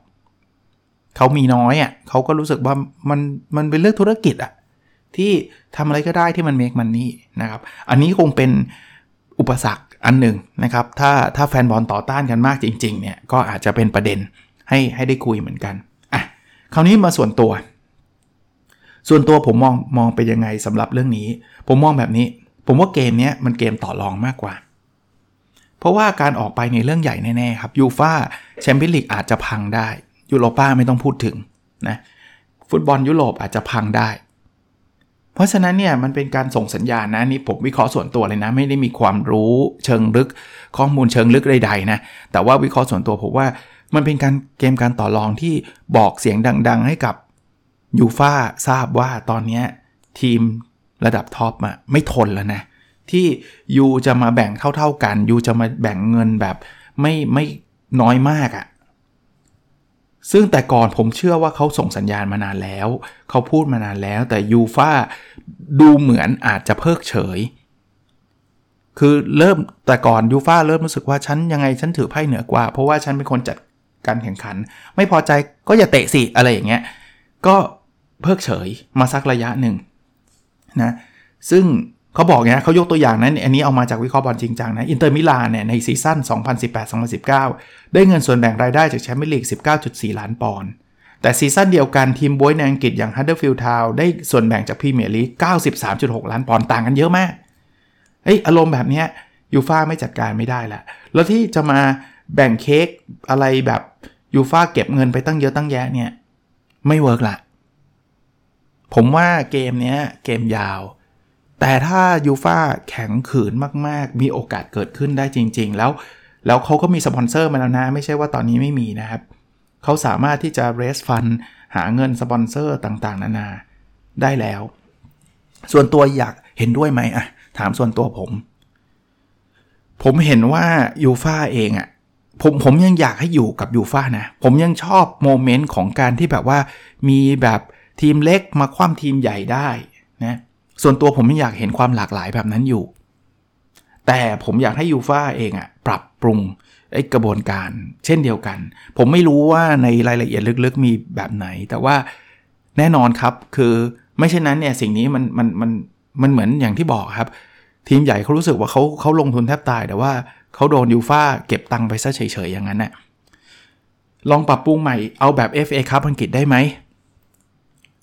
[1.17, 2.75] เขามีน้อยอะเขาก็รู้สึกว่า
[3.11, 3.21] มัน
[3.57, 4.53] มันเป็นเรื่องธุรกิจอะ
[5.17, 5.33] ที่
[5.77, 7.11] ทำอะไรก็ได้ที่มัน make money
[7.41, 8.51] นะครับ อันนี้คงเป็น
[9.41, 14.19] อุปสรรคอันหนึ่งนะครับ ถ้าถ้าแฟนบอลต่อต้านกันมากจริง ๆ เนี่ย ก็อาจจะเป็นประเด็น
[14.69, 15.75] ให้ให้ได้คุยเหมือนกัน
[16.15, 16.23] อะ
[16.75, 17.53] คราวนี้มาส่วนตัว
[19.09, 21.29] ส่วนตัวผมมองมองไปยังไงสำหรับเรื่องนี้
[21.69, 22.27] ผมมองแบบนี้
[22.67, 24.55] ผมว่าเกมนี้มันเกมต่อรองมากกว่า
[25.85, 28.13] เพราะว่าการออกไปในเรื่องใหญ่แน่ๆครับยูฟา
[28.63, 29.89] แชมเปี้ยนลีกอาจจะพังได้
[30.33, 31.37] ยูโรป้าไม่ต้องพูดถึง
[31.89, 31.97] นะ
[32.71, 34.09] ฟุตบอลยุโรปอาจจะพังได้
[35.35, 40.29] เพราะฉะนั้นเนี่ยมันเป็นการส่งสัญญาณนะนี่ผมวิเคราะห์ส่วนตัวเลยนะ ไม่ได้มีความรู้เชิงลึก
[40.77, 41.99] ข้อมูลเชิงลึกใดๆนะ
[42.33, 43.47] แต่ว่าวิเคราะห์ส่วนตัวผมว่า
[43.95, 45.55] มันเป็นการเกมการต่อรองที่
[45.97, 46.37] บอกเสียง
[46.69, 47.15] ดัง ๆ ให้กับ
[47.99, 48.33] ยูฟา
[48.69, 49.63] ทราบว่าตอนนี้
[50.21, 50.41] ทีม
[51.05, 52.63] ระดับท็อปอะไม่ทนแล้วนะ
[53.11, 53.27] ที่
[53.77, 56.57] ยูจะมาแบ่งเท่า ๆกันยูจะมาแบ่งเงินแบบ
[57.01, 57.45] ไม่ไม่
[58.01, 58.67] น้อยมากอะ
[60.33, 62.89] ซึ่งแต่ก่อนผมเชื่อว่าเขาส่งสัญญาณมานานแล้ว
[63.31, 64.91] เขาพูดมานานแล้ว แต่ยูฟา
[65.81, 67.39] ดูเหมือนอาจจะเพิกเฉย
[68.99, 73.57] คือเริ่มแต่ก่อนยูฟ่าเริ่มรู้สึกว่าฉันยังไงฉันถือไพ่เหนือกว่า เพราะว่าฉันเป็นคนจัด
[74.07, 74.57] การแข่งขัน
[74.97, 75.31] ไม่พอใจ
[75.69, 76.83] ก็อย่าเตะสิอะไรอย่างเงี้ย
[77.47, 77.57] ก็
[78.23, 79.75] เพิกเฉยมาสักระยะหนึ่ง
[80.83, 80.93] นะ
[81.51, 81.65] ซึ่ง
[82.15, 86.19] เขาบอกไงเขายกตัวอย่างนั้นอันนี้เอามาจากวิเคราะห์บอลจริงจังนะ อินเตอร์มิลานเนี่ยในซีซั่น
[87.27, 89.45] 2018-2019 ได้เงินส่วนแบ่งรายได้จากแชมเปี้ยนลีก
[89.83, 90.71] 19.4 ล้านปอนด์
[91.23, 95.45] แต่ซีซั่นเดียวกันทีมบ๊วยในอังกฤษอย่างฮัดเดอร์สฟิลด์ทาวน์ได้ส่วนแบ่งจากพรีเมียร์ลีก
[95.81, 97.33] 93.6 ล้านปอนด์ต่างกันเยอะมาก
[98.25, 99.03] เฮ้ยอารมณ์แบบนี้
[99.55, 100.81] ยูฟ่าไม่จัดการไม่ได้ละ
[101.15, 101.81] แล้วที่จะมา
[102.35, 102.89] แบ่งเค้ก
[103.31, 103.83] อะไรแบบ
[104.35, 106.11] ยูฟ่าเก็บเงินไปตั้งเยอะตั้งแยะเนี่ย
[106.89, 107.37] ไม่ work ละ
[108.95, 110.81] ผมว่าเกมเนี้ยเกมยาว
[111.61, 113.53] แต่ถ้ายูฟ่าแข็งขืน
[113.87, 115.91] มากๆ มีโอกาสเกิดขึ้นได้จริง ๆ แล้ว
[116.47, 119.23] แล้วเขาก็มีสปอนเซอร์มาแล้วนะ ไม่ใช่ว่าตอนนี้ไม่มีนะครับ
[119.85, 121.31] เขาสามารถที่จะ raise fund
[121.77, 123.49] หาเงินสปอนเซอร์ต่างๆ นานา
[124.23, 124.63] ได้แล้ว
[125.73, 127.25] ส่วนตัวอยากเห็นด้วยไหมอะ
[127.59, 128.31] ถามส่วนตัวผม
[130.03, 130.65] ผมเห็นว่า
[131.05, 131.89] ยูฟาเองอะ
[132.43, 136.59] ผมผมยังอยากให้อยู่กับยูฟานะ ผมยังชอบโมเมนต์ของการที่แบบว่า
[137.09, 137.61] มีแบบ
[138.01, 139.69] ทีมเล็กมาคว่ำทีมใหญ่ได้
[140.25, 140.39] นะ
[140.83, 142.85] ส่วนตัวผมยังอยากเห็นความหลากหลายแบบนั้นอยู่
[144.07, 146.39] แต่ผมอยากให้ยูฟาเองอะปรับปรุง
[146.93, 147.71] ไอ้กระบวนการ
[148.05, 148.59] เช่นเดียวกัน
[148.99, 151.97] ผมไม่รู้ว่าในรายละเอียดลึกๆมีแบบไหน แต่ว่า
[152.79, 153.75] แน่นอนครับคือ
[154.19, 155.71] ไม่เช่นนั้นเนี่ยสิ่งนี้มันมันมัน
[156.23, 157.29] มันเหมือนอย่างที่บอกครับ
[157.89, 160.13] ทีมใหญ่เขารู้สึกว่าเขาเขาลงทุนแทบตาย แต่ว่า
[160.55, 162.93] เขาโดนยูฟาเก็บตังค์ไปซะเฉยๆอย่างนั้นนะ่ะ
[164.31, 166.57] ลองปรับปรุงใหม่เอาแบบ FA ครับอังกฤษได้ไหม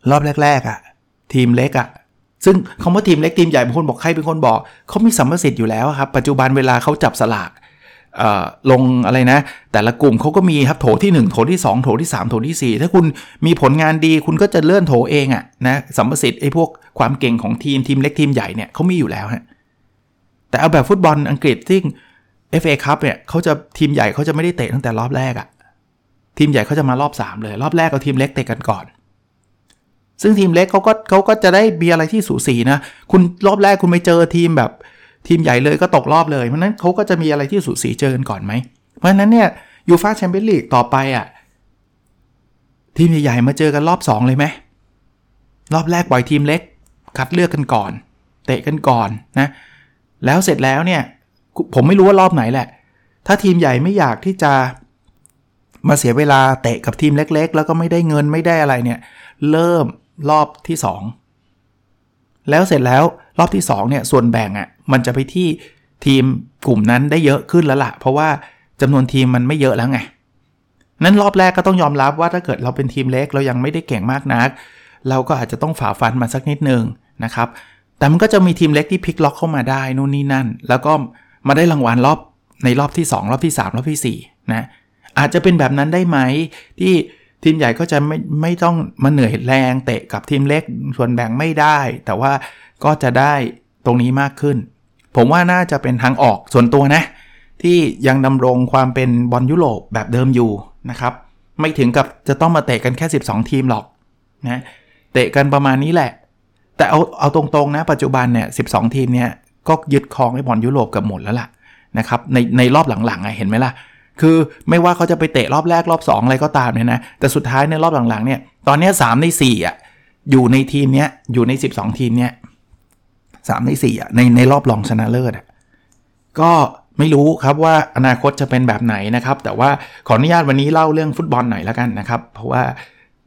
[0.10, 0.80] รอบแรกๆอะ่ะ
[1.34, 1.88] ทีมเล็กอะ่ะ
[2.46, 7.52] ซึ่งคำว่าทีมเล็กทีมใหญ่บางคนบอกใครเป็นคนบอกเขามีสัมมสิทธิ์อยู่แล้วครับ ปัจจุบันเวลาเขาจับสลาก
[8.72, 9.40] ลงอะไรนะ
[9.74, 13.06] แต่ละกลุ่มเขาก็มีครับโถที่ 1 โถที่ 2 โถที่ 3 โถที่ 4 ถ้าคุณ
[13.46, 19.44] มีผลงานดีคุณก็จะเลื่อนโถเองอะนะสัมมสิทธิ์ไอ้พวกความเก่งของทีมทีมเล็กทีมใหญ่เนี่ยเขามีอยู่แล้วฮะ
[20.50, 21.80] แต่เอาแบบฟุตบอลอังกฤษที่
[22.62, 25.48] FA คัพเนี่ยเขาจะทีมใหญ่เขาจะไม่ได้เตะตั้งแต่รอบแรกอะ
[26.38, 28.86] ทีมใหญ่เขาจะมารอบ 3 เลย รอบแรกเอาทีมเล็กเตะกันก่อน
[30.22, 32.78] ซึ่งทีมเล็กเขาก็เขาก็จะได้มีอะไรที่สูสีนะ
[33.12, 34.72] คุณรอบแรกคุณไปเจอทีมแบบ
[35.28, 38.54] ทีมใหญ่เลยก็ตกรอบเลย เพราะนั้นเขาก็จะมีอะไรที่สูสีเจอกันก่อนไหม
[38.98, 39.48] เพราะฉะนั้นเนี่ย
[39.90, 41.26] ยูฟาแชมเปี้ยนลีกต่อไปอะ
[42.98, 44.46] ทีมใหญ่ๆมาเจอกันรอบ 2 เลยไหม
[45.74, 46.62] รอบแรกปล่อยทีมเล็ก
[47.18, 47.92] คัดเลือกกันก่อน
[48.46, 49.48] เตะกันก่อนนะ
[50.26, 51.02] แล้วเสร็จแล้วเนี่ย
[51.74, 52.68] ผมไม่รู้ว่ารอบไหนแหละ
[53.28, 54.52] ถ้าทีมใหญ่ไม่อยากที่จะ
[55.88, 59.00] มาเสียเวลาเตะกับทีมเล็ก ๆ แล้วก็ไม่ได้เงินไม่ได้อะไรเนี่ย
[59.52, 59.86] เริ่ม
[60.30, 60.78] รอบที่
[61.44, 63.04] 2 แล้วเสร็จแล้ว
[63.40, 65.48] รอบที่2เนี่ยส่วนแบ่งอะ่ะมันจะไปที่
[66.06, 66.24] ทีม
[66.68, 68.30] กลุ่มนั้นได้เยอะขึ้นแล้วละ่ะ เพราะว่า
[68.82, 70.00] จำนวนทีมมันไม่เยอะแล้วไง
[71.04, 74.50] นั้นรอบแรกก็ต้องยอมรับว่าถ้าเกิดเราเป็นทีมเล็กเรายังไม่ได้เก่งมากนัก
[75.10, 76.84] เราก็อาจจะต้องฝ่าฟันมาสักนิดนึง
[77.24, 77.48] นะครับ
[77.98, 80.94] แต่มันก็จะมีทีมเล็กที่พลิกล็อกเข้ามาได้นู่นนี่นั่น แล้วก็
[81.48, 82.20] มาได้รางวัลรอบ
[82.64, 84.66] ในรอบที่ 2 รอบที่ 3 รอบที่4นะ
[85.20, 86.18] อาจจะเป็นแบบนั้นได้ไหม
[86.80, 86.94] ที่
[87.44, 90.64] ทีมใหญ่ก็จะไม่ไม่ต้องมาเหนื่อยแรงเตะกับทีมเล็ก
[90.98, 92.32] ส่วนแบ่งไม่ได้ แต่ว่า
[92.84, 93.34] ก็จะได้
[93.86, 94.58] ตรงนี้มากขึ้น
[95.16, 97.04] ผมว่าน่าจะเป็นทางออกส่วนตัวนะ
[97.62, 97.78] ที่
[98.08, 100.52] ยังดำรงความเป็นบอลยุโรปแบบเดิมอยู่
[100.90, 101.14] นะครับ
[101.60, 103.86] ไม่ถึงกับจะต้องมาเตะกันแค่ 12 ทีมหรอก
[104.46, 104.62] นะ
[105.14, 106.12] เตะกันประมาณนี้แหละ
[106.78, 109.30] แต่เอาเอาตรงๆนะปัจจุบันเนี่ย 12 ทีมเนี่ย
[109.68, 111.48] ก็ยึดครองไอ้บอลยุโรปกับหมดแล้วล่ะ
[111.98, 113.72] นะครับในในรอบหลังๆเห็นไหมล่ะ
[114.22, 114.38] คือ
[114.70, 119.76] ไม่ว่าเขาจะไปเตะรอบแรกรอบ2อะไรก็ตามเนี่ยนะ แต่สุดท้ายในรอบหลังๆเนี่ย ตอนนี้3ใน4อะ
[120.32, 122.32] อยู่ในทีมเนี้ยอยู่ใน 12 ทีมเนี้ย
[123.50, 125.46] สามในสี่อะในในรอบรองชนะเลิศอะ
[126.40, 126.52] ก็
[127.00, 129.70] ไม่รู้ครับว่าอนาคตจะเป็นแบบไหนนะครับ แต่ว่า
[130.08, 132.64] ขออนุญาตวันนี้เล่าเรื่องฟุตบอลหน่อยแล้วกันนะครับ เพราะว่า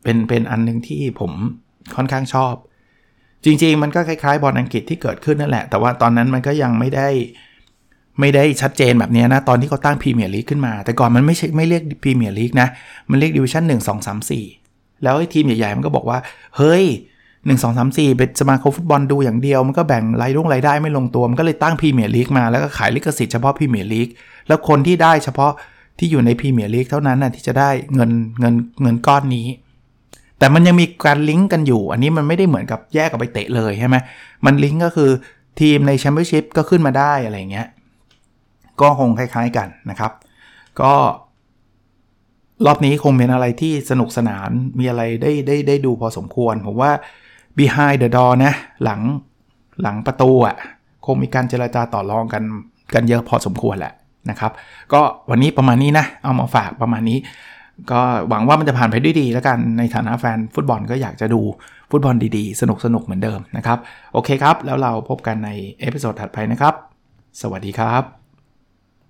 [0.02, 1.32] เป็นเป็นอันนึงที่ผม
[1.96, 2.54] ค่อนข้างชอบ
[3.44, 7.08] จริง ๆ มันก็คล้ายๆ บอลอังกฤษที่เกิดขึ้นนั่นแหละ แต่ว่าตอนนั้นมันก็ยังไม่ได้
[8.20, 12.68] ไม่ได้ชัดเจนแบบนี้นะ ตอนที่เขาตั้งพรีเมียร์ลีกขึ้นมา แต่ก่อนมันไม่ใช่ไม่เรียกพรีเมียร์ลีกนะ
[13.10, 14.44] มันเรียกดิวิชั่นหนึ่งสองสามสี่
[15.02, 16.18] แล้วไอ้ทีมใหญ่ๆ มันก็บอกว่า
[16.56, 16.84] เฮ้ย
[17.46, 24.08] หนึ่งสองสามสี่เป็นสมาคมฟุตบอลดูอย่างเดียว มันก็แบ่งรายรุ่งรายได้ไม่ลงตัว มันก็เลยตั้งพรีเมียร์ลีกมาแล้วก็ขายลิขสิทธิ์เฉพาะพรีเมียร์ลีก
[24.48, 25.52] แล้วคนที่ได้เฉพาะ
[25.98, 29.46] ที่อยู่ในพรีเมียร์ลีกเท่านั้นนะที่จะได้เงินเงินเงินก้อนนี้
[30.38, 33.96] แต่มันยังมีการลิงก์กันอยู่ อันนี้มันไม่ได้เหมือนกับแยกกับไปเตะเลยใช่ไหม
[34.44, 35.10] มันลิงก์ก็คือ
[35.60, 37.66] ทีมในแชมเปี้ยนชิพก็ขึ้นมาได้อะไรเงี้ย
[38.80, 40.12] ก็คงคล้ายๆกันนะครับ
[40.80, 40.92] ก็
[42.66, 46.90] รอบนี้คงเป็นอะไรที่สนุกสนานมีอะไรได้ได้ได้ดูพอสมควร ผมว่า
[47.58, 49.00] behind the door นะ หลัง
[49.82, 50.56] หลังประตูอะ่ะ
[51.06, 52.42] คงมีการเจรจาต่อรองกัน
[52.94, 53.92] กันเยอะพอสมควรแหละ
[54.30, 54.52] นะครับ
[54.92, 57.18] ก็วันนี้ประมาณนี้นะ เอามาฝากประมาณนี้
[57.90, 61.40] ก็หวังว่ามันจะผ่านไปด้วยดีแล้วกันในฐานะแฟนฟุตบอลก็อยากจะดู
[61.90, 63.78] ฟุตบอลดีๆ สนุกสนุกเหมือนเดิมนะครับ
[64.12, 66.74] โอเคครับ แล้วเราพบกันใน episode ถัดไปนะครับ
[67.40, 68.23] สวัสดีครับ